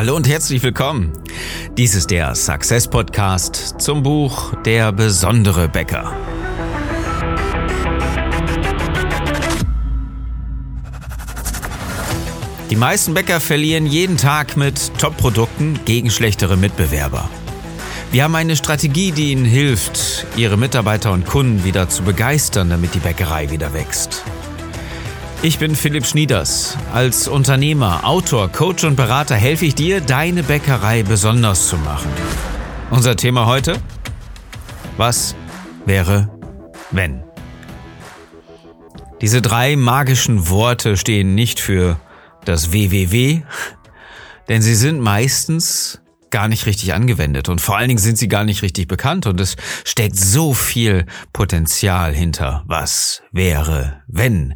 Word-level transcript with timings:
Hallo 0.00 0.16
und 0.16 0.26
herzlich 0.26 0.62
willkommen. 0.62 1.12
Dies 1.76 1.94
ist 1.94 2.10
der 2.10 2.34
Success 2.34 2.88
Podcast 2.88 3.74
zum 3.82 4.02
Buch 4.02 4.54
Der 4.64 4.92
besondere 4.92 5.68
Bäcker. 5.68 6.16
Die 12.70 12.76
meisten 12.76 13.12
Bäcker 13.12 13.40
verlieren 13.40 13.84
jeden 13.84 14.16
Tag 14.16 14.56
mit 14.56 14.90
Top-Produkten 14.96 15.78
gegen 15.84 16.08
schlechtere 16.10 16.56
Mitbewerber. 16.56 17.28
Wir 18.10 18.24
haben 18.24 18.36
eine 18.36 18.56
Strategie, 18.56 19.12
die 19.12 19.32
Ihnen 19.32 19.44
hilft, 19.44 20.26
Ihre 20.34 20.56
Mitarbeiter 20.56 21.12
und 21.12 21.26
Kunden 21.26 21.62
wieder 21.62 21.90
zu 21.90 22.04
begeistern, 22.04 22.70
damit 22.70 22.94
die 22.94 23.00
Bäckerei 23.00 23.50
wieder 23.50 23.74
wächst. 23.74 24.24
Ich 25.42 25.58
bin 25.58 25.74
Philipp 25.74 26.04
Schnieders. 26.04 26.76
Als 26.92 27.26
Unternehmer, 27.26 28.04
Autor, 28.04 28.48
Coach 28.52 28.84
und 28.84 28.96
Berater 28.96 29.36
helfe 29.36 29.64
ich 29.64 29.74
dir, 29.74 30.02
deine 30.02 30.42
Bäckerei 30.42 31.02
besonders 31.02 31.68
zu 31.68 31.78
machen. 31.78 32.10
Unser 32.90 33.16
Thema 33.16 33.46
heute? 33.46 33.78
Was 34.98 35.34
wäre, 35.86 36.28
wenn? 36.90 37.24
Diese 39.22 39.40
drei 39.40 39.76
magischen 39.76 40.50
Worte 40.50 40.98
stehen 40.98 41.34
nicht 41.34 41.58
für 41.58 41.98
das 42.44 42.74
WWW, 42.74 43.40
denn 44.50 44.60
sie 44.60 44.74
sind 44.74 45.00
meistens 45.00 46.02
gar 46.28 46.48
nicht 46.48 46.66
richtig 46.66 46.92
angewendet 46.92 47.48
und 47.48 47.62
vor 47.62 47.78
allen 47.78 47.88
Dingen 47.88 47.98
sind 47.98 48.18
sie 48.18 48.28
gar 48.28 48.44
nicht 48.44 48.60
richtig 48.62 48.88
bekannt 48.88 49.26
und 49.26 49.40
es 49.40 49.56
steckt 49.84 50.16
so 50.16 50.52
viel 50.52 51.06
Potenzial 51.32 52.14
hinter. 52.14 52.62
Was 52.66 53.22
wäre, 53.32 54.02
wenn? 54.06 54.54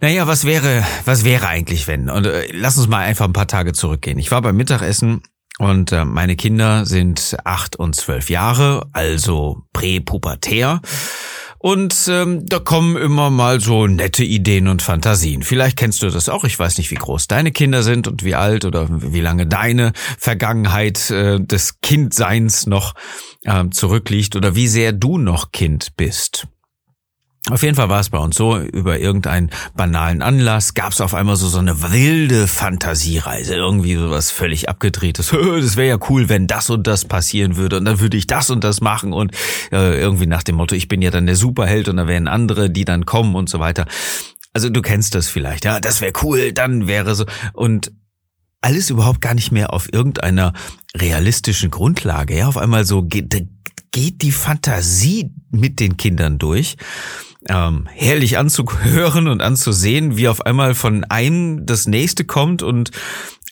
Naja, 0.00 0.26
was 0.26 0.44
wäre, 0.44 0.84
was 1.04 1.24
wäre 1.24 1.48
eigentlich, 1.48 1.88
wenn? 1.88 2.10
Und 2.10 2.26
äh, 2.26 2.48
lass 2.52 2.76
uns 2.76 2.88
mal 2.88 3.00
einfach 3.00 3.24
ein 3.24 3.32
paar 3.32 3.46
Tage 3.46 3.72
zurückgehen. 3.72 4.18
Ich 4.18 4.30
war 4.30 4.42
beim 4.42 4.56
Mittagessen 4.56 5.22
und 5.58 5.92
äh, 5.92 6.04
meine 6.04 6.36
Kinder 6.36 6.84
sind 6.84 7.36
acht 7.44 7.76
und 7.76 7.96
zwölf 7.96 8.28
Jahre, 8.28 8.88
also 8.92 9.62
präpubertär. 9.72 10.80
Und 11.58 12.06
ähm, 12.08 12.46
da 12.46 12.58
kommen 12.58 12.96
immer 12.96 13.30
mal 13.30 13.60
so 13.60 13.86
nette 13.86 14.22
Ideen 14.22 14.68
und 14.68 14.82
Fantasien. 14.82 15.42
Vielleicht 15.42 15.78
kennst 15.78 16.02
du 16.02 16.10
das 16.10 16.28
auch. 16.28 16.44
Ich 16.44 16.58
weiß 16.58 16.76
nicht, 16.78 16.90
wie 16.90 16.96
groß 16.96 17.26
deine 17.26 17.50
Kinder 17.50 17.82
sind 17.82 18.06
und 18.06 18.22
wie 18.22 18.34
alt 18.34 18.64
oder 18.64 18.86
wie 18.90 19.20
lange 19.20 19.46
deine 19.46 19.92
Vergangenheit 20.18 21.10
äh, 21.10 21.40
des 21.40 21.80
Kindseins 21.80 22.66
noch 22.66 22.94
äh, 23.44 23.64
zurückliegt 23.70 24.36
oder 24.36 24.54
wie 24.54 24.68
sehr 24.68 24.92
du 24.92 25.16
noch 25.16 25.50
Kind 25.50 25.96
bist. 25.96 26.46
Auf 27.48 27.62
jeden 27.62 27.76
Fall 27.76 27.88
war 27.88 28.00
es 28.00 28.10
bei 28.10 28.18
uns 28.18 28.34
so, 28.34 28.58
über 28.58 28.98
irgendeinen 28.98 29.50
banalen 29.74 30.20
Anlass 30.20 30.74
gab 30.74 30.92
es 30.92 31.00
auf 31.00 31.14
einmal 31.14 31.36
so, 31.36 31.46
so 31.46 31.60
eine 31.60 31.80
wilde 31.80 32.48
Fantasiereise, 32.48 33.54
irgendwie 33.54 33.94
sowas 33.94 34.32
völlig 34.32 34.68
abgedrehtes. 34.68 35.32
Das 35.66 35.76
wäre 35.76 35.88
ja 35.88 35.98
cool, 36.10 36.28
wenn 36.28 36.48
das 36.48 36.70
und 36.70 36.86
das 36.86 37.04
passieren 37.04 37.56
würde 37.56 37.76
und 37.76 37.84
dann 37.84 38.00
würde 38.00 38.16
ich 38.16 38.26
das 38.26 38.50
und 38.50 38.64
das 38.64 38.80
machen 38.80 39.12
und 39.12 39.32
äh, 39.70 39.98
irgendwie 40.00 40.26
nach 40.26 40.42
dem 40.42 40.56
Motto, 40.56 40.74
ich 40.74 40.88
bin 40.88 41.02
ja 41.02 41.10
dann 41.10 41.26
der 41.26 41.36
Superheld 41.36 41.88
und 41.88 41.96
da 41.98 42.08
wären 42.08 42.26
andere, 42.26 42.68
die 42.68 42.84
dann 42.84 43.06
kommen 43.06 43.36
und 43.36 43.48
so 43.48 43.60
weiter. 43.60 43.86
Also 44.52 44.68
du 44.68 44.82
kennst 44.82 45.14
das 45.14 45.28
vielleicht, 45.28 45.64
ja, 45.64 45.78
das 45.78 46.00
wäre 46.00 46.12
cool, 46.22 46.52
dann 46.52 46.88
wäre 46.88 47.14
so 47.14 47.26
und 47.52 47.92
alles 48.60 48.90
überhaupt 48.90 49.20
gar 49.20 49.34
nicht 49.34 49.52
mehr 49.52 49.72
auf 49.72 49.92
irgendeiner 49.92 50.52
realistischen 50.96 51.70
Grundlage. 51.70 52.36
Ja, 52.36 52.48
auf 52.48 52.56
einmal 52.56 52.84
so 52.84 53.02
geht, 53.02 53.46
geht 53.92 54.22
die 54.22 54.32
Fantasie 54.32 55.30
mit 55.50 55.78
den 55.78 55.96
Kindern 55.96 56.38
durch 56.38 56.76
ähm, 57.48 57.88
herrlich 57.92 58.38
anzuhören 58.38 59.28
und 59.28 59.42
anzusehen, 59.42 60.16
wie 60.16 60.28
auf 60.28 60.44
einmal 60.44 60.74
von 60.74 61.04
einem 61.04 61.66
das 61.66 61.86
nächste 61.86 62.24
kommt 62.24 62.62
und 62.62 62.90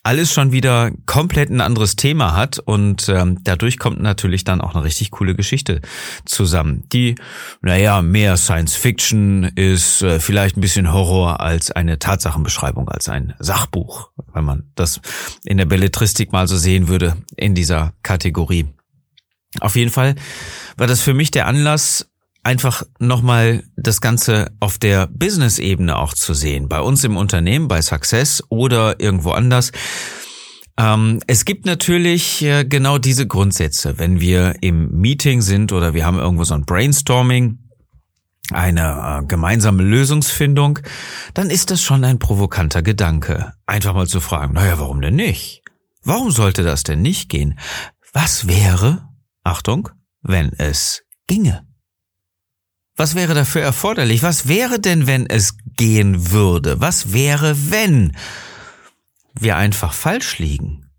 alles 0.04 0.32
schon 0.32 0.52
wieder 0.52 0.92
komplett 1.06 1.48
ein 1.48 1.62
anderes 1.62 1.96
Thema 1.96 2.36
hat 2.36 2.58
und 2.58 3.08
ähm, 3.08 3.38
dadurch 3.42 3.78
kommt 3.78 4.00
natürlich 4.02 4.44
dann 4.44 4.60
auch 4.60 4.74
eine 4.74 4.84
richtig 4.84 5.10
coole 5.10 5.34
Geschichte 5.34 5.80
zusammen, 6.26 6.84
die, 6.92 7.14
naja, 7.62 8.02
mehr 8.02 8.36
Science 8.36 8.77
Fiction 8.77 9.44
ist, 9.54 10.02
äh, 10.02 10.20
vielleicht 10.20 10.58
ein 10.58 10.60
bisschen 10.60 10.92
Horror 10.92 11.40
als 11.40 11.70
eine 11.70 11.98
Tatsachenbeschreibung, 11.98 12.90
als 12.90 13.08
ein 13.08 13.33
Sachbuch, 13.38 14.10
wenn 14.34 14.44
man 14.44 14.70
das 14.74 15.00
in 15.42 15.56
der 15.56 15.66
Belletristik 15.66 16.33
mal 16.33 16.46
so 16.46 16.58
sehen 16.58 16.88
würde, 16.88 17.16
in 17.36 17.54
dieser 17.54 17.94
Kategorie. 18.02 18.66
Auf 19.60 19.74
jeden 19.74 19.90
Fall 19.90 20.16
war 20.77 20.86
das 20.86 21.00
für 21.00 21.14
mich 21.14 21.30
der 21.30 21.46
Anlass, 21.46 22.10
einfach 22.44 22.84
nochmal 22.98 23.64
das 23.77 24.00
Ganze 24.00 24.52
auf 24.60 24.78
der 24.78 25.08
Business-Ebene 25.08 25.96
auch 25.96 26.14
zu 26.14 26.34
sehen. 26.34 26.68
Bei 26.68 26.80
uns 26.80 27.02
im 27.02 27.16
Unternehmen, 27.16 27.66
bei 27.66 27.82
Success 27.82 28.42
oder 28.50 29.00
irgendwo 29.00 29.32
anders. 29.32 29.72
Ähm, 30.77 31.20
es 31.27 31.44
gibt 31.44 31.66
natürlich 31.66 32.42
äh, 32.42 32.64
genau 32.64 32.98
diese 32.98 33.27
Grundsätze. 33.27 33.98
Wenn 33.98 34.20
wir 34.20 34.56
im 34.60 34.90
Meeting 34.90 35.40
sind 35.40 35.72
oder 35.72 35.94
wir 35.94 36.04
haben 36.04 36.18
irgendwo 36.18 36.44
so 36.44 36.54
ein 36.54 36.64
Brainstorming, 36.64 37.58
eine 38.50 39.22
äh, 39.22 39.27
gemeinsame 39.27 39.83
Lösungsfindung, 39.83 40.80
dann 41.33 41.48
ist 41.48 41.70
das 41.70 41.80
schon 41.83 42.04
ein 42.04 42.18
provokanter 42.18 42.83
Gedanke. 42.83 43.54
Einfach 43.66 43.94
mal 43.94 44.06
zu 44.06 44.20
fragen, 44.20 44.54
naja, 44.54 44.78
warum 44.78 45.00
denn 45.00 45.16
nicht? 45.16 45.62
Warum 46.02 46.30
sollte 46.30 46.62
das 46.62 46.83
denn 46.83 47.00
nicht 47.00 47.30
gehen? 47.30 47.58
Was 48.12 48.46
wäre, 48.46 49.08
Achtung, 49.44 49.88
wenn 50.22 50.52
es 50.52 51.02
ginge? 51.27 51.62
Was 52.96 53.14
wäre 53.14 53.34
dafür 53.34 53.62
erforderlich? 53.62 54.22
Was 54.22 54.46
wäre 54.46 54.78
denn, 54.78 55.06
wenn 55.06 55.27
es 55.27 55.56
gehen 55.77 56.30
würde? 56.30 56.80
Was 56.80 57.12
wäre, 57.12 57.70
wenn 57.70 58.16
wir 59.38 59.56
einfach 59.56 59.92
falsch 59.92 60.38
liegen? 60.38 60.90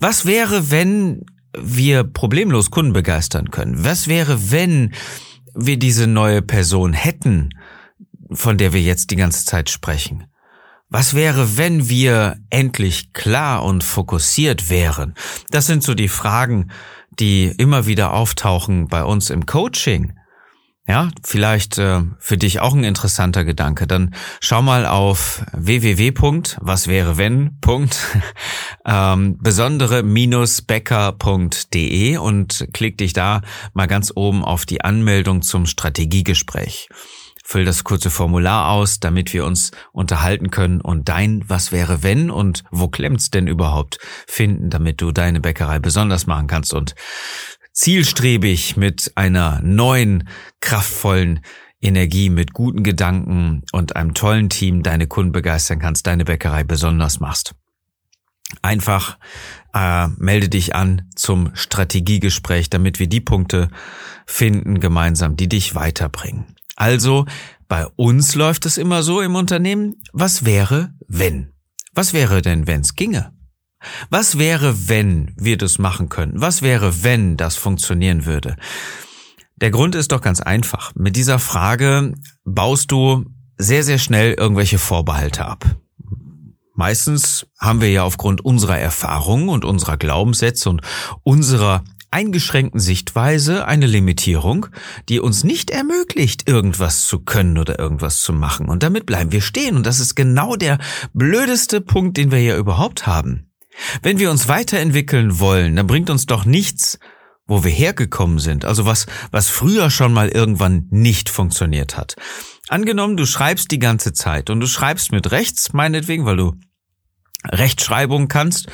Was 0.00 0.24
wäre, 0.24 0.70
wenn 0.70 1.26
wir 1.56 2.04
problemlos 2.04 2.70
Kunden 2.70 2.94
begeistern 2.94 3.50
können? 3.50 3.84
Was 3.84 4.08
wäre, 4.08 4.50
wenn 4.50 4.94
wir 5.54 5.78
diese 5.78 6.06
neue 6.06 6.40
Person 6.40 6.94
hätten, 6.94 7.50
von 8.30 8.56
der 8.56 8.72
wir 8.72 8.82
jetzt 8.82 9.10
die 9.10 9.16
ganze 9.16 9.44
Zeit 9.44 9.68
sprechen? 9.68 10.24
Was 10.88 11.12
wäre, 11.12 11.58
wenn 11.58 11.90
wir 11.90 12.38
endlich 12.48 13.12
klar 13.12 13.62
und 13.62 13.84
fokussiert 13.84 14.70
wären? 14.70 15.14
Das 15.50 15.66
sind 15.66 15.82
so 15.82 15.94
die 15.94 16.08
Fragen, 16.08 16.70
die 17.10 17.46
immer 17.58 17.86
wieder 17.86 18.14
auftauchen 18.14 18.88
bei 18.88 19.04
uns 19.04 19.28
im 19.28 19.44
Coaching. 19.44 20.17
Ja, 20.88 21.10
vielleicht 21.22 21.76
äh, 21.76 22.00
für 22.18 22.38
dich 22.38 22.60
auch 22.60 22.72
ein 22.72 22.82
interessanter 22.82 23.44
Gedanke. 23.44 23.86
Dann 23.86 24.14
schau 24.40 24.62
mal 24.62 24.86
auf 24.86 25.44
www.was 25.52 26.88
wäre 26.88 27.18
wenn. 27.18 27.58
ähm, 28.86 29.36
besondere-becker.de 29.38 32.16
und 32.16 32.68
klick 32.72 32.96
dich 32.96 33.12
da 33.12 33.42
mal 33.74 33.86
ganz 33.86 34.10
oben 34.14 34.42
auf 34.42 34.64
die 34.64 34.80
Anmeldung 34.80 35.42
zum 35.42 35.66
Strategiegespräch. 35.66 36.88
Füll 37.44 37.66
das 37.66 37.84
kurze 37.84 38.08
Formular 38.10 38.70
aus, 38.70 38.98
damit 38.98 39.34
wir 39.34 39.44
uns 39.44 39.72
unterhalten 39.92 40.50
können 40.50 40.80
und 40.80 41.10
dein 41.10 41.44
Was 41.48 41.70
wäre 41.70 42.02
wenn 42.02 42.30
und 42.30 42.64
wo 42.70 42.88
klemmt's 42.88 43.28
denn 43.30 43.46
überhaupt 43.46 43.98
finden, 44.26 44.70
damit 44.70 45.02
du 45.02 45.12
deine 45.12 45.40
Bäckerei 45.40 45.80
besonders 45.80 46.26
machen 46.26 46.46
kannst 46.46 46.72
und 46.72 46.94
zielstrebig 47.78 48.76
mit 48.76 49.12
einer 49.14 49.60
neuen, 49.62 50.28
kraftvollen 50.60 51.40
Energie, 51.80 52.28
mit 52.28 52.52
guten 52.52 52.82
Gedanken 52.82 53.62
und 53.70 53.94
einem 53.94 54.14
tollen 54.14 54.50
Team 54.50 54.82
deine 54.82 55.06
Kunden 55.06 55.30
begeistern 55.30 55.78
kannst, 55.78 56.08
deine 56.08 56.24
Bäckerei 56.24 56.64
besonders 56.64 57.20
machst. 57.20 57.54
Einfach 58.62 59.16
äh, 59.74 60.08
melde 60.16 60.48
dich 60.48 60.74
an 60.74 61.08
zum 61.14 61.54
Strategiegespräch, 61.54 62.68
damit 62.68 62.98
wir 62.98 63.06
die 63.06 63.20
Punkte 63.20 63.68
finden 64.26 64.80
gemeinsam, 64.80 65.36
die 65.36 65.48
dich 65.48 65.76
weiterbringen. 65.76 66.56
Also, 66.74 67.26
bei 67.68 67.86
uns 67.94 68.34
läuft 68.34 68.66
es 68.66 68.76
immer 68.76 69.04
so 69.04 69.20
im 69.20 69.36
Unternehmen, 69.36 69.94
was 70.12 70.44
wäre, 70.44 70.94
wenn? 71.06 71.52
Was 71.94 72.12
wäre 72.12 72.42
denn, 72.42 72.66
wenn's 72.66 72.96
ginge? 72.96 73.37
Was 74.10 74.38
wäre, 74.38 74.88
wenn 74.88 75.34
wir 75.36 75.56
das 75.56 75.78
machen 75.78 76.08
könnten? 76.08 76.40
Was 76.40 76.62
wäre, 76.62 77.02
wenn 77.04 77.36
das 77.36 77.56
funktionieren 77.56 78.26
würde? 78.26 78.56
Der 79.56 79.70
Grund 79.70 79.94
ist 79.94 80.12
doch 80.12 80.20
ganz 80.20 80.40
einfach. 80.40 80.92
Mit 80.94 81.16
dieser 81.16 81.38
Frage 81.38 82.14
baust 82.44 82.92
du 82.92 83.24
sehr, 83.56 83.82
sehr 83.82 83.98
schnell 83.98 84.34
irgendwelche 84.34 84.78
Vorbehalte 84.78 85.46
ab. 85.46 85.64
Meistens 86.74 87.46
haben 87.58 87.80
wir 87.80 87.90
ja 87.90 88.04
aufgrund 88.04 88.44
unserer 88.44 88.78
Erfahrungen 88.78 89.48
und 89.48 89.64
unserer 89.64 89.96
Glaubenssätze 89.96 90.70
und 90.70 90.82
unserer 91.24 91.82
eingeschränkten 92.12 92.80
Sichtweise 92.80 93.66
eine 93.66 93.86
Limitierung, 93.86 94.66
die 95.08 95.18
uns 95.18 95.42
nicht 95.42 95.70
ermöglicht, 95.70 96.48
irgendwas 96.48 97.06
zu 97.06 97.18
können 97.18 97.58
oder 97.58 97.78
irgendwas 97.80 98.22
zu 98.22 98.32
machen. 98.32 98.68
Und 98.68 98.84
damit 98.84 99.06
bleiben 99.06 99.32
wir 99.32 99.40
stehen. 99.40 99.76
Und 99.76 99.86
das 99.86 99.98
ist 99.98 100.14
genau 100.14 100.54
der 100.54 100.78
blödeste 101.12 101.80
Punkt, 101.80 102.16
den 102.16 102.30
wir 102.30 102.40
ja 102.40 102.56
überhaupt 102.56 103.08
haben. 103.08 103.47
Wenn 104.02 104.18
wir 104.18 104.30
uns 104.30 104.48
weiterentwickeln 104.48 105.38
wollen, 105.40 105.76
dann 105.76 105.86
bringt 105.86 106.10
uns 106.10 106.26
doch 106.26 106.44
nichts, 106.44 106.98
wo 107.46 107.64
wir 107.64 107.70
hergekommen 107.70 108.38
sind, 108.38 108.64
also 108.64 108.84
was, 108.84 109.06
was 109.30 109.48
früher 109.48 109.90
schon 109.90 110.12
mal 110.12 110.28
irgendwann 110.28 110.86
nicht 110.90 111.30
funktioniert 111.30 111.96
hat. 111.96 112.14
Angenommen, 112.68 113.16
du 113.16 113.24
schreibst 113.24 113.70
die 113.70 113.78
ganze 113.78 114.12
Zeit 114.12 114.50
und 114.50 114.60
du 114.60 114.66
schreibst 114.66 115.12
mit 115.12 115.30
rechts, 115.30 115.72
meinetwegen, 115.72 116.26
weil 116.26 116.36
du 116.36 116.54
Rechtschreibung 117.44 118.28
kannst. 118.28 118.66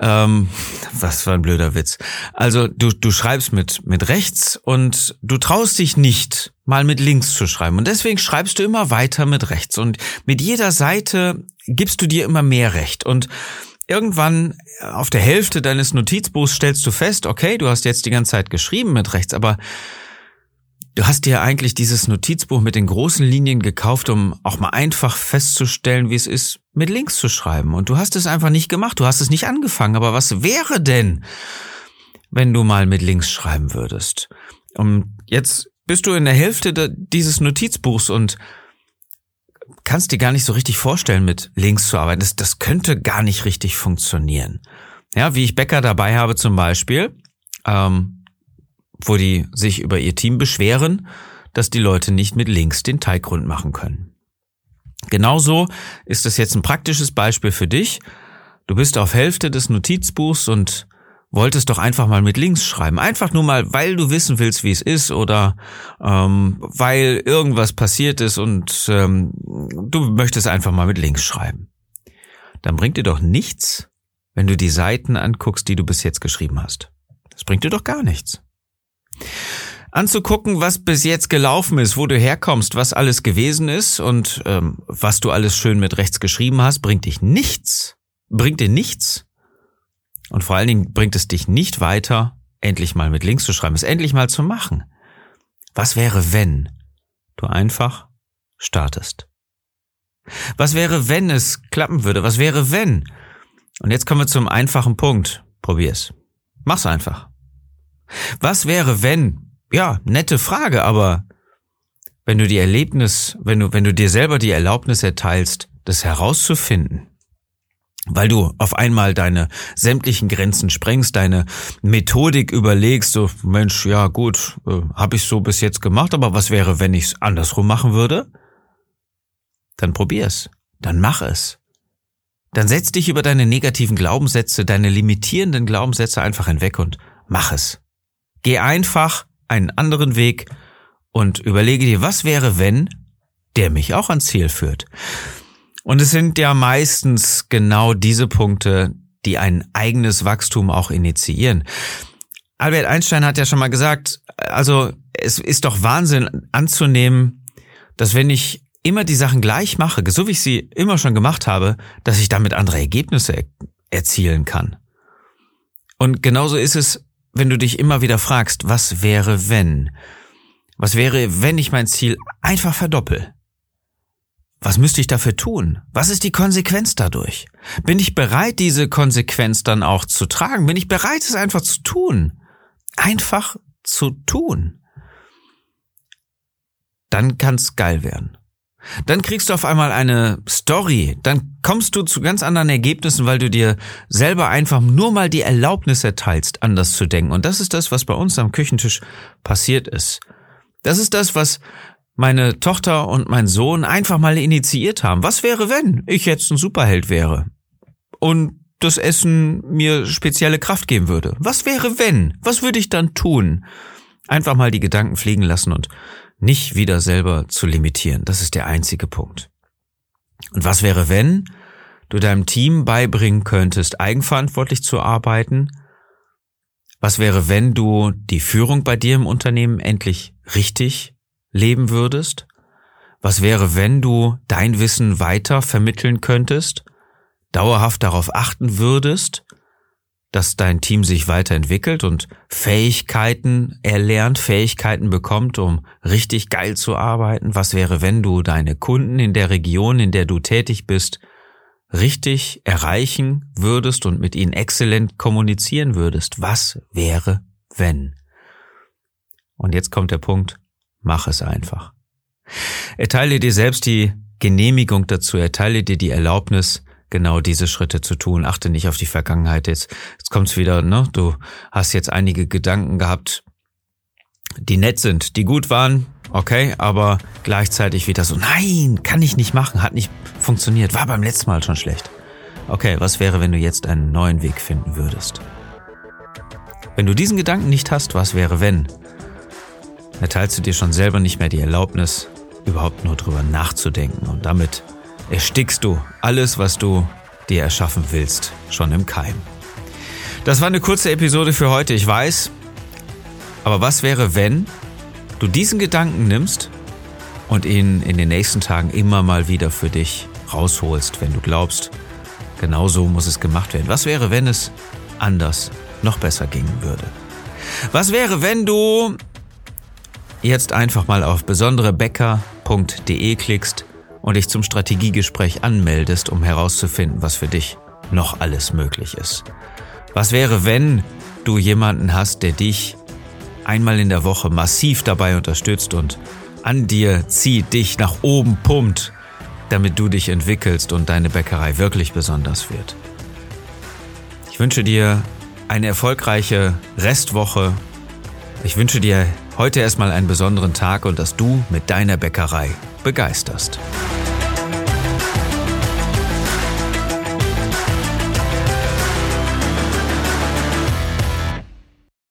Ähm, 0.00 0.48
was 0.92 1.22
für 1.22 1.32
ein 1.32 1.42
blöder 1.42 1.76
Witz. 1.76 1.98
Also 2.32 2.66
du, 2.66 2.90
du 2.90 3.12
schreibst 3.12 3.52
mit, 3.52 3.86
mit 3.86 4.08
rechts 4.08 4.56
und 4.56 5.16
du 5.22 5.38
traust 5.38 5.78
dich 5.78 5.96
nicht, 5.96 6.52
mal 6.64 6.82
mit 6.82 6.98
links 6.98 7.34
zu 7.34 7.46
schreiben. 7.46 7.78
Und 7.78 7.86
deswegen 7.86 8.18
schreibst 8.18 8.58
du 8.58 8.64
immer 8.64 8.90
weiter 8.90 9.24
mit 9.24 9.50
rechts. 9.50 9.78
Und 9.78 9.98
mit 10.26 10.42
jeder 10.42 10.72
Seite 10.72 11.44
gibst 11.66 12.02
du 12.02 12.08
dir 12.08 12.24
immer 12.24 12.42
mehr 12.42 12.74
Recht. 12.74 13.06
Und 13.06 13.28
irgendwann 13.86 14.56
auf 14.80 15.10
der 15.10 15.20
Hälfte 15.20 15.62
deines 15.62 15.94
Notizbuchs 15.94 16.54
stellst 16.54 16.86
du 16.86 16.90
fest, 16.90 17.26
okay, 17.26 17.58
du 17.58 17.68
hast 17.68 17.84
jetzt 17.84 18.06
die 18.06 18.10
ganze 18.10 18.32
Zeit 18.32 18.50
geschrieben 18.50 18.92
mit 18.92 19.14
rechts, 19.14 19.34
aber 19.34 19.58
Du 20.96 21.08
hast 21.08 21.24
dir 21.24 21.42
eigentlich 21.42 21.74
dieses 21.74 22.06
Notizbuch 22.06 22.60
mit 22.60 22.76
den 22.76 22.86
großen 22.86 23.26
Linien 23.26 23.60
gekauft, 23.60 24.08
um 24.10 24.38
auch 24.44 24.60
mal 24.60 24.68
einfach 24.68 25.16
festzustellen, 25.16 26.08
wie 26.08 26.14
es 26.14 26.28
ist, 26.28 26.60
mit 26.72 26.88
links 26.88 27.16
zu 27.16 27.28
schreiben. 27.28 27.74
Und 27.74 27.88
du 27.88 27.96
hast 27.96 28.14
es 28.14 28.28
einfach 28.28 28.50
nicht 28.50 28.68
gemacht, 28.68 29.00
du 29.00 29.04
hast 29.04 29.20
es 29.20 29.28
nicht 29.28 29.48
angefangen. 29.48 29.96
Aber 29.96 30.12
was 30.12 30.44
wäre 30.44 30.80
denn, 30.80 31.24
wenn 32.30 32.54
du 32.54 32.62
mal 32.62 32.86
mit 32.86 33.02
links 33.02 33.28
schreiben 33.28 33.74
würdest? 33.74 34.28
Und 34.76 35.16
jetzt 35.26 35.68
bist 35.84 36.06
du 36.06 36.12
in 36.12 36.26
der 36.26 36.34
Hälfte 36.34 36.72
dieses 36.96 37.40
Notizbuchs 37.40 38.08
und 38.08 38.38
kannst 39.84 40.12
dir 40.12 40.18
gar 40.18 40.32
nicht 40.32 40.44
so 40.44 40.52
richtig 40.52 40.76
vorstellen, 40.76 41.24
mit 41.24 41.50
links 41.54 41.88
zu 41.88 41.98
arbeiten. 41.98 42.20
Das, 42.20 42.36
das 42.36 42.58
könnte 42.58 43.00
gar 43.00 43.22
nicht 43.22 43.44
richtig 43.44 43.76
funktionieren. 43.76 44.60
Ja, 45.14 45.34
wie 45.34 45.44
ich 45.44 45.54
Bäcker 45.54 45.80
dabei 45.80 46.16
habe 46.16 46.34
zum 46.34 46.56
Beispiel. 46.56 47.16
Ähm, 47.66 48.24
wo 49.02 49.16
die 49.16 49.46
sich 49.52 49.80
über 49.80 49.98
ihr 49.98 50.14
Team 50.14 50.38
beschweren, 50.38 51.08
dass 51.52 51.70
die 51.70 51.78
Leute 51.78 52.12
nicht 52.12 52.36
mit 52.36 52.48
links 52.48 52.82
den 52.82 53.00
Teigrund 53.00 53.46
machen 53.46 53.72
können. 53.72 54.14
Genauso 55.10 55.68
ist 56.06 56.26
es 56.26 56.36
jetzt 56.36 56.54
ein 56.54 56.62
praktisches 56.62 57.12
Beispiel 57.12 57.52
für 57.52 57.68
dich. 57.68 58.00
Du 58.66 58.74
bist 58.74 58.96
auf 58.96 59.14
Hälfte 59.14 59.50
des 59.50 59.68
Notizbuchs 59.68 60.48
und 60.48 60.86
wolltest 61.34 61.68
doch 61.68 61.78
einfach 61.78 62.06
mal 62.06 62.22
mit 62.22 62.36
links 62.36 62.64
schreiben. 62.64 62.98
Einfach 62.98 63.32
nur 63.32 63.42
mal, 63.42 63.72
weil 63.72 63.96
du 63.96 64.10
wissen 64.10 64.38
willst, 64.38 64.62
wie 64.62 64.70
es 64.70 64.82
ist 64.82 65.10
oder 65.10 65.56
ähm, 66.00 66.58
weil 66.60 67.22
irgendwas 67.24 67.72
passiert 67.72 68.20
ist 68.20 68.38
und 68.38 68.86
ähm, 68.88 69.32
du 69.36 70.10
möchtest 70.10 70.46
einfach 70.46 70.72
mal 70.72 70.86
mit 70.86 70.98
links 70.98 71.24
schreiben. 71.24 71.68
Dann 72.62 72.76
bringt 72.76 72.96
dir 72.96 73.02
doch 73.02 73.20
nichts, 73.20 73.88
wenn 74.34 74.46
du 74.46 74.56
die 74.56 74.70
Seiten 74.70 75.16
anguckst, 75.16 75.68
die 75.68 75.76
du 75.76 75.84
bis 75.84 76.02
jetzt 76.02 76.20
geschrieben 76.20 76.62
hast. 76.62 76.92
Das 77.30 77.44
bringt 77.44 77.64
dir 77.64 77.70
doch 77.70 77.84
gar 77.84 78.02
nichts. 78.02 78.40
Anzugucken, 79.90 80.60
was 80.60 80.84
bis 80.84 81.04
jetzt 81.04 81.30
gelaufen 81.30 81.78
ist, 81.78 81.96
wo 81.96 82.06
du 82.06 82.18
herkommst, 82.18 82.74
was 82.74 82.92
alles 82.92 83.22
gewesen 83.22 83.68
ist 83.68 84.00
und 84.00 84.42
ähm, 84.44 84.78
was 84.86 85.20
du 85.20 85.30
alles 85.30 85.56
schön 85.56 85.78
mit 85.78 85.98
rechts 85.98 86.20
geschrieben 86.20 86.62
hast, 86.62 86.80
bringt 86.80 87.04
dich 87.04 87.22
nichts. 87.22 87.96
Bringt 88.28 88.60
dir 88.60 88.68
nichts. 88.68 89.26
Und 90.34 90.42
vor 90.42 90.56
allen 90.56 90.66
Dingen 90.66 90.92
bringt 90.92 91.14
es 91.14 91.28
dich 91.28 91.46
nicht 91.46 91.78
weiter, 91.78 92.36
endlich 92.60 92.96
mal 92.96 93.08
mit 93.08 93.22
links 93.22 93.44
zu 93.44 93.52
schreiben, 93.52 93.76
es 93.76 93.84
endlich 93.84 94.14
mal 94.14 94.28
zu 94.28 94.42
machen. 94.42 94.82
Was 95.74 95.94
wäre, 95.94 96.32
wenn 96.32 96.70
du 97.36 97.46
einfach 97.46 98.08
startest? 98.56 99.28
Was 100.56 100.74
wäre, 100.74 101.06
wenn 101.06 101.30
es 101.30 101.62
klappen 101.70 102.02
würde? 102.02 102.24
Was 102.24 102.38
wäre, 102.38 102.72
wenn? 102.72 103.04
Und 103.78 103.92
jetzt 103.92 104.06
kommen 104.06 104.22
wir 104.22 104.26
zum 104.26 104.48
einfachen 104.48 104.96
Punkt. 104.96 105.44
Probier's. 105.62 106.12
Mach's 106.64 106.84
einfach. 106.84 107.28
Was 108.40 108.66
wäre, 108.66 109.04
wenn? 109.04 109.52
Ja, 109.70 110.00
nette 110.02 110.40
Frage, 110.40 110.82
aber 110.82 111.28
wenn 112.24 112.38
du 112.38 112.48
die 112.48 112.58
Erlebnis, 112.58 113.38
wenn 113.40 113.60
du, 113.60 113.72
wenn 113.72 113.84
du 113.84 113.94
dir 113.94 114.10
selber 114.10 114.40
die 114.40 114.50
Erlaubnis 114.50 115.04
erteilst, 115.04 115.68
das 115.84 116.02
herauszufinden, 116.04 117.13
weil 118.06 118.28
du 118.28 118.52
auf 118.58 118.74
einmal 118.74 119.14
deine 119.14 119.48
sämtlichen 119.74 120.28
Grenzen 120.28 120.70
sprengst, 120.70 121.16
deine 121.16 121.46
Methodik 121.82 122.52
überlegst, 122.52 123.12
so 123.12 123.30
Mensch, 123.42 123.86
ja 123.86 124.08
gut, 124.08 124.58
äh, 124.66 124.80
habe 124.94 125.16
ich 125.16 125.24
so 125.24 125.40
bis 125.40 125.60
jetzt 125.60 125.80
gemacht, 125.80 126.14
aber 126.14 126.34
was 126.34 126.50
wäre, 126.50 126.80
wenn 126.80 126.94
ich 126.94 127.04
es 127.04 127.22
andersrum 127.22 127.66
machen 127.66 127.92
würde? 127.92 128.30
Dann 129.76 129.92
probier's, 129.92 130.50
dann 130.80 131.00
mach 131.00 131.22
es. 131.22 131.58
Dann 132.52 132.68
setz 132.68 132.92
dich 132.92 133.08
über 133.08 133.22
deine 133.22 133.46
negativen 133.46 133.96
Glaubenssätze, 133.96 134.64
deine 134.64 134.88
limitierenden 134.88 135.66
Glaubenssätze 135.66 136.22
einfach 136.22 136.46
hinweg 136.46 136.78
und 136.78 136.98
mach 137.26 137.52
es. 137.52 137.80
Geh 138.42 138.58
einfach 138.58 139.26
einen 139.48 139.70
anderen 139.70 140.14
Weg 140.14 140.50
und 141.10 141.38
überlege 141.40 141.86
dir, 141.86 142.02
was 142.02 142.24
wäre, 142.24 142.58
wenn 142.58 142.88
der 143.56 143.70
mich 143.70 143.94
auch 143.94 144.10
ans 144.10 144.26
Ziel 144.26 144.48
führt. 144.48 144.84
Und 145.84 146.00
es 146.02 146.10
sind 146.10 146.36
ja 146.38 146.52
meistens 146.52 147.48
genau 147.48 147.94
diese 147.94 148.26
Punkte, 148.26 148.92
die 149.24 149.38
ein 149.38 149.64
eigenes 149.72 150.24
Wachstum 150.24 150.70
auch 150.70 150.90
initiieren. 150.90 151.62
Albert 152.58 152.86
Einstein 152.86 153.24
hat 153.24 153.38
ja 153.38 153.46
schon 153.46 153.60
mal 153.60 153.68
gesagt, 153.68 154.20
also 154.36 154.92
es 155.12 155.38
ist 155.38 155.64
doch 155.64 155.82
Wahnsinn 155.82 156.48
anzunehmen, 156.50 157.46
dass 157.96 158.14
wenn 158.14 158.30
ich 158.30 158.64
immer 158.82 159.04
die 159.04 159.14
Sachen 159.14 159.40
gleich 159.40 159.78
mache, 159.78 160.02
so 160.08 160.26
wie 160.26 160.32
ich 160.32 160.40
sie 160.40 160.70
immer 160.74 160.98
schon 160.98 161.14
gemacht 161.14 161.46
habe, 161.46 161.76
dass 162.02 162.18
ich 162.18 162.28
damit 162.28 162.54
andere 162.54 162.78
Ergebnisse 162.78 163.44
erzielen 163.90 164.44
kann. 164.44 164.76
Und 165.98 166.24
genauso 166.24 166.56
ist 166.56 166.74
es 166.74 167.04
wenn 167.34 167.50
du 167.50 167.58
dich 167.58 167.78
immer 167.78 168.00
wieder 168.00 168.18
fragst, 168.18 168.68
was 168.68 169.02
wäre 169.02 169.48
wenn? 169.48 169.90
Was 170.76 170.94
wäre, 170.94 171.42
wenn 171.42 171.58
ich 171.58 171.72
mein 171.72 171.86
Ziel 171.86 172.16
einfach 172.40 172.74
verdoppel? 172.74 173.34
Was 174.64 174.78
müsste 174.78 175.02
ich 175.02 175.06
dafür 175.06 175.36
tun? 175.36 175.82
Was 175.92 176.08
ist 176.08 176.24
die 176.24 176.32
Konsequenz 176.32 176.94
dadurch? 176.94 177.44
Bin 177.82 177.98
ich 177.98 178.14
bereit, 178.14 178.58
diese 178.58 178.88
Konsequenz 178.88 179.62
dann 179.62 179.82
auch 179.82 180.06
zu 180.06 180.24
tragen? 180.24 180.64
Bin 180.64 180.78
ich 180.78 180.88
bereit, 180.88 181.22
es 181.22 181.34
einfach 181.34 181.60
zu 181.60 181.82
tun? 181.82 182.40
Einfach 182.96 183.56
zu 183.82 184.12
tun. 184.24 184.80
Dann 187.10 187.36
kann's 187.36 187.76
geil 187.76 188.02
werden. 188.02 188.38
Dann 189.04 189.20
kriegst 189.20 189.50
du 189.50 189.54
auf 189.54 189.66
einmal 189.66 189.92
eine 189.92 190.42
Story, 190.48 191.18
dann 191.22 191.58
kommst 191.62 191.94
du 191.94 192.02
zu 192.02 192.22
ganz 192.22 192.42
anderen 192.42 192.70
Ergebnissen, 192.70 193.26
weil 193.26 193.38
du 193.38 193.50
dir 193.50 193.76
selber 194.08 194.48
einfach 194.48 194.80
nur 194.80 195.12
mal 195.12 195.28
die 195.28 195.42
Erlaubnis 195.42 196.04
erteilst, 196.04 196.62
anders 196.62 196.92
zu 196.92 197.04
denken. 197.06 197.32
Und 197.32 197.44
das 197.44 197.60
ist 197.60 197.74
das, 197.74 197.92
was 197.92 198.06
bei 198.06 198.14
uns 198.14 198.38
am 198.38 198.50
Küchentisch 198.50 199.02
passiert 199.42 199.88
ist. 199.88 200.20
Das 200.82 200.98
ist 200.98 201.14
das, 201.14 201.34
was 201.34 201.60
meine 202.16 202.60
Tochter 202.60 203.08
und 203.08 203.28
mein 203.28 203.46
Sohn 203.46 203.84
einfach 203.84 204.18
mal 204.18 204.38
initiiert 204.38 205.02
haben. 205.02 205.22
Was 205.22 205.42
wäre, 205.42 205.68
wenn 205.68 206.02
ich 206.06 206.26
jetzt 206.26 206.50
ein 206.50 206.56
Superheld 206.56 207.08
wäre? 207.08 207.46
Und 208.20 208.60
das 208.78 208.98
Essen 208.98 209.62
mir 209.62 210.06
spezielle 210.06 210.58
Kraft 210.58 210.86
geben 210.86 211.08
würde. 211.08 211.34
Was 211.38 211.64
wäre, 211.66 211.98
wenn? 211.98 212.38
Was 212.42 212.62
würde 212.62 212.78
ich 212.78 212.88
dann 212.88 213.14
tun? 213.14 213.64
Einfach 214.28 214.54
mal 214.54 214.70
die 214.70 214.80
Gedanken 214.80 215.16
fliegen 215.16 215.42
lassen 215.42 215.72
und 215.72 215.88
nicht 216.38 216.74
wieder 216.74 217.00
selber 217.00 217.46
zu 217.48 217.66
limitieren. 217.66 218.24
Das 218.24 218.42
ist 218.42 218.54
der 218.54 218.66
einzige 218.66 219.06
Punkt. 219.06 219.50
Und 220.52 220.64
was 220.64 220.82
wäre, 220.82 221.08
wenn 221.08 221.44
du 222.08 222.18
deinem 222.18 222.46
Team 222.46 222.84
beibringen 222.84 223.44
könntest, 223.44 224.00
eigenverantwortlich 224.00 224.82
zu 224.82 225.00
arbeiten? 225.00 225.68
Was 227.00 227.18
wäre, 227.18 227.48
wenn 227.48 227.74
du 227.74 228.12
die 228.14 228.40
Führung 228.40 228.84
bei 228.84 228.96
dir 228.96 229.16
im 229.16 229.26
Unternehmen 229.26 229.80
endlich 229.80 230.34
richtig 230.54 231.13
leben 231.54 231.88
würdest? 231.88 232.46
Was 233.22 233.40
wäre, 233.40 233.74
wenn 233.74 234.02
du 234.02 234.36
dein 234.48 234.78
Wissen 234.78 235.18
weiter 235.18 235.62
vermitteln 235.62 236.20
könntest, 236.20 236.84
dauerhaft 237.52 238.02
darauf 238.02 238.34
achten 238.34 238.76
würdest, 238.76 239.44
dass 240.30 240.56
dein 240.56 240.80
Team 240.80 241.04
sich 241.04 241.28
weiterentwickelt 241.28 242.02
und 242.02 242.28
Fähigkeiten 242.48 243.78
erlernt, 243.82 244.38
Fähigkeiten 244.38 245.08
bekommt, 245.08 245.58
um 245.58 245.86
richtig 246.04 246.50
geil 246.50 246.76
zu 246.76 246.96
arbeiten? 246.96 247.54
Was 247.54 247.72
wäre, 247.72 248.02
wenn 248.02 248.22
du 248.22 248.42
deine 248.42 248.74
Kunden 248.74 249.20
in 249.20 249.32
der 249.32 249.48
Region, 249.48 250.00
in 250.00 250.10
der 250.10 250.26
du 250.26 250.40
tätig 250.40 250.86
bist, 250.86 251.20
richtig 251.92 252.62
erreichen 252.64 253.52
würdest 253.56 254.06
und 254.06 254.18
mit 254.18 254.34
ihnen 254.34 254.52
exzellent 254.52 255.16
kommunizieren 255.18 255.94
würdest? 255.94 256.42
Was 256.42 256.80
wäre, 256.92 257.44
wenn? 257.76 258.16
Und 259.56 259.72
jetzt 259.72 259.92
kommt 259.92 260.10
der 260.10 260.18
Punkt, 260.18 260.58
mach 261.04 261.26
es 261.26 261.42
einfach. 261.42 261.92
Erteile 262.96 263.40
dir 263.40 263.52
selbst 263.52 263.86
die 263.86 264.12
Genehmigung 264.38 265.06
dazu, 265.06 265.36
erteile 265.36 265.84
dir 265.84 265.96
die 265.96 266.10
Erlaubnis, 266.10 266.84
genau 267.10 267.40
diese 267.40 267.66
Schritte 267.66 268.00
zu 268.00 268.16
tun. 268.16 268.44
Achte 268.44 268.70
nicht 268.70 268.88
auf 268.88 268.96
die 268.96 269.06
Vergangenheit. 269.06 269.68
Jetzt, 269.68 269.94
jetzt 270.12 270.30
kommt's 270.30 270.56
wieder, 270.56 270.82
ne? 270.82 271.08
Du 271.12 271.34
hast 271.70 271.92
jetzt 271.92 272.12
einige 272.12 272.46
Gedanken 272.46 272.98
gehabt, 272.98 273.44
die 274.58 274.76
nett 274.76 274.98
sind, 274.98 275.36
die 275.36 275.44
gut 275.44 275.70
waren, 275.70 276.06
okay, 276.30 276.74
aber 276.78 277.18
gleichzeitig 277.42 278.06
wieder 278.08 278.24
so, 278.24 278.36
nein, 278.36 279.02
kann 279.02 279.22
ich 279.22 279.36
nicht 279.36 279.54
machen, 279.54 279.82
hat 279.82 279.94
nicht 279.94 280.10
funktioniert, 280.38 280.94
war 280.94 281.06
beim 281.06 281.22
letzten 281.22 281.50
Mal 281.50 281.62
schon 281.62 281.76
schlecht. 281.76 282.10
Okay, 282.68 282.96
was 282.98 283.20
wäre, 283.20 283.40
wenn 283.40 283.52
du 283.52 283.58
jetzt 283.58 283.86
einen 283.86 284.12
neuen 284.12 284.42
Weg 284.42 284.60
finden 284.60 284.96
würdest? 284.96 285.40
Wenn 286.96 287.06
du 287.06 287.14
diesen 287.14 287.36
Gedanken 287.36 287.68
nicht 287.68 287.90
hast, 287.90 288.14
was 288.14 288.34
wäre, 288.34 288.60
wenn? 288.60 288.88
Erteilst 290.20 290.56
du 290.58 290.62
dir 290.62 290.72
schon 290.72 290.92
selber 290.92 291.20
nicht 291.20 291.38
mehr 291.38 291.48
die 291.48 291.60
Erlaubnis, 291.60 292.28
überhaupt 292.64 293.04
nur 293.04 293.16
drüber 293.16 293.42
nachzudenken 293.42 294.26
und 294.26 294.46
damit 294.46 294.82
erstickst 295.30 295.84
du 295.84 296.00
alles, 296.20 296.58
was 296.58 296.78
du 296.78 297.06
dir 297.48 297.62
erschaffen 297.62 298.04
willst, 298.10 298.52
schon 298.70 298.92
im 298.92 299.06
Keim. 299.06 299.34
Das 300.44 300.60
war 300.60 300.68
eine 300.68 300.80
kurze 300.80 301.10
Episode 301.10 301.52
für 301.52 301.70
heute, 301.70 301.94
ich 301.94 302.06
weiß. 302.06 302.50
Aber 303.64 303.80
was 303.80 304.02
wäre, 304.02 304.34
wenn 304.34 304.66
du 305.38 305.46
diesen 305.46 305.78
Gedanken 305.78 306.28
nimmst 306.28 306.70
und 307.48 307.64
ihn 307.64 308.02
in 308.02 308.16
den 308.18 308.28
nächsten 308.28 308.60
Tagen 308.60 308.90
immer 308.90 309.22
mal 309.22 309.48
wieder 309.48 309.70
für 309.70 309.88
dich 309.88 310.28
rausholst, 310.52 311.20
wenn 311.20 311.32
du 311.32 311.40
glaubst, 311.40 311.90
genau 312.60 312.88
so 312.88 313.06
muss 313.06 313.26
es 313.26 313.40
gemacht 313.40 313.74
werden. 313.74 313.88
Was 313.88 314.06
wäre, 314.06 314.30
wenn 314.30 314.46
es 314.46 314.70
anders, 315.18 315.70
noch 316.02 316.18
besser 316.18 316.46
gingen 316.46 316.82
würde? 316.82 317.04
Was 317.92 318.12
wäre, 318.12 318.42
wenn 318.42 318.66
du 318.66 319.16
jetzt 320.44 320.72
einfach 320.72 321.06
mal 321.06 321.24
auf 321.24 321.44
besonderebäcker.de 321.44 323.36
klickst 323.36 323.86
und 324.20 324.36
dich 324.36 324.48
zum 324.48 324.62
Strategiegespräch 324.62 325.64
anmeldest, 325.64 326.28
um 326.28 326.42
herauszufinden, 326.42 327.22
was 327.22 327.36
für 327.36 327.48
dich 327.48 327.78
noch 328.10 328.40
alles 328.40 328.72
möglich 328.72 329.14
ist? 329.14 329.44
Was 330.12 330.32
wäre, 330.32 330.64
wenn 330.64 331.02
du 331.44 331.58
jemanden 331.58 332.12
hast, 332.12 332.42
der 332.42 332.52
dich 332.52 332.96
einmal 333.64 333.98
in 333.98 334.10
der 334.10 334.24
Woche 334.24 334.50
massiv 334.50 335.02
dabei 335.02 335.36
unterstützt 335.36 335.94
und 335.94 336.18
an 336.62 336.86
dir 336.86 337.26
zieht, 337.28 337.72
dich 337.72 337.98
nach 337.98 338.16
oben 338.22 338.58
pumpt, 338.62 339.12
damit 339.70 339.98
du 339.98 340.08
dich 340.08 340.28
entwickelst 340.28 340.92
und 340.92 341.08
deine 341.08 341.30
Bäckerei 341.30 341.78
wirklich 341.78 342.12
besonders 342.12 342.70
wird? 342.70 342.96
Ich 344.50 344.60
wünsche 344.60 344.84
dir 344.84 345.22
eine 345.68 345.86
erfolgreiche 345.86 346.74
Restwoche. 346.98 347.72
Ich 348.62 348.76
wünsche 348.76 349.00
dir 349.00 349.26
heute 349.58 349.80
erstmal 349.80 350.10
einen 350.10 350.26
besonderen 350.26 350.72
Tag 350.72 351.04
und 351.04 351.18
dass 351.18 351.36
du 351.36 351.62
mit 351.70 351.90
deiner 351.90 352.16
Bäckerei 352.16 352.70
begeisterst. 353.02 353.78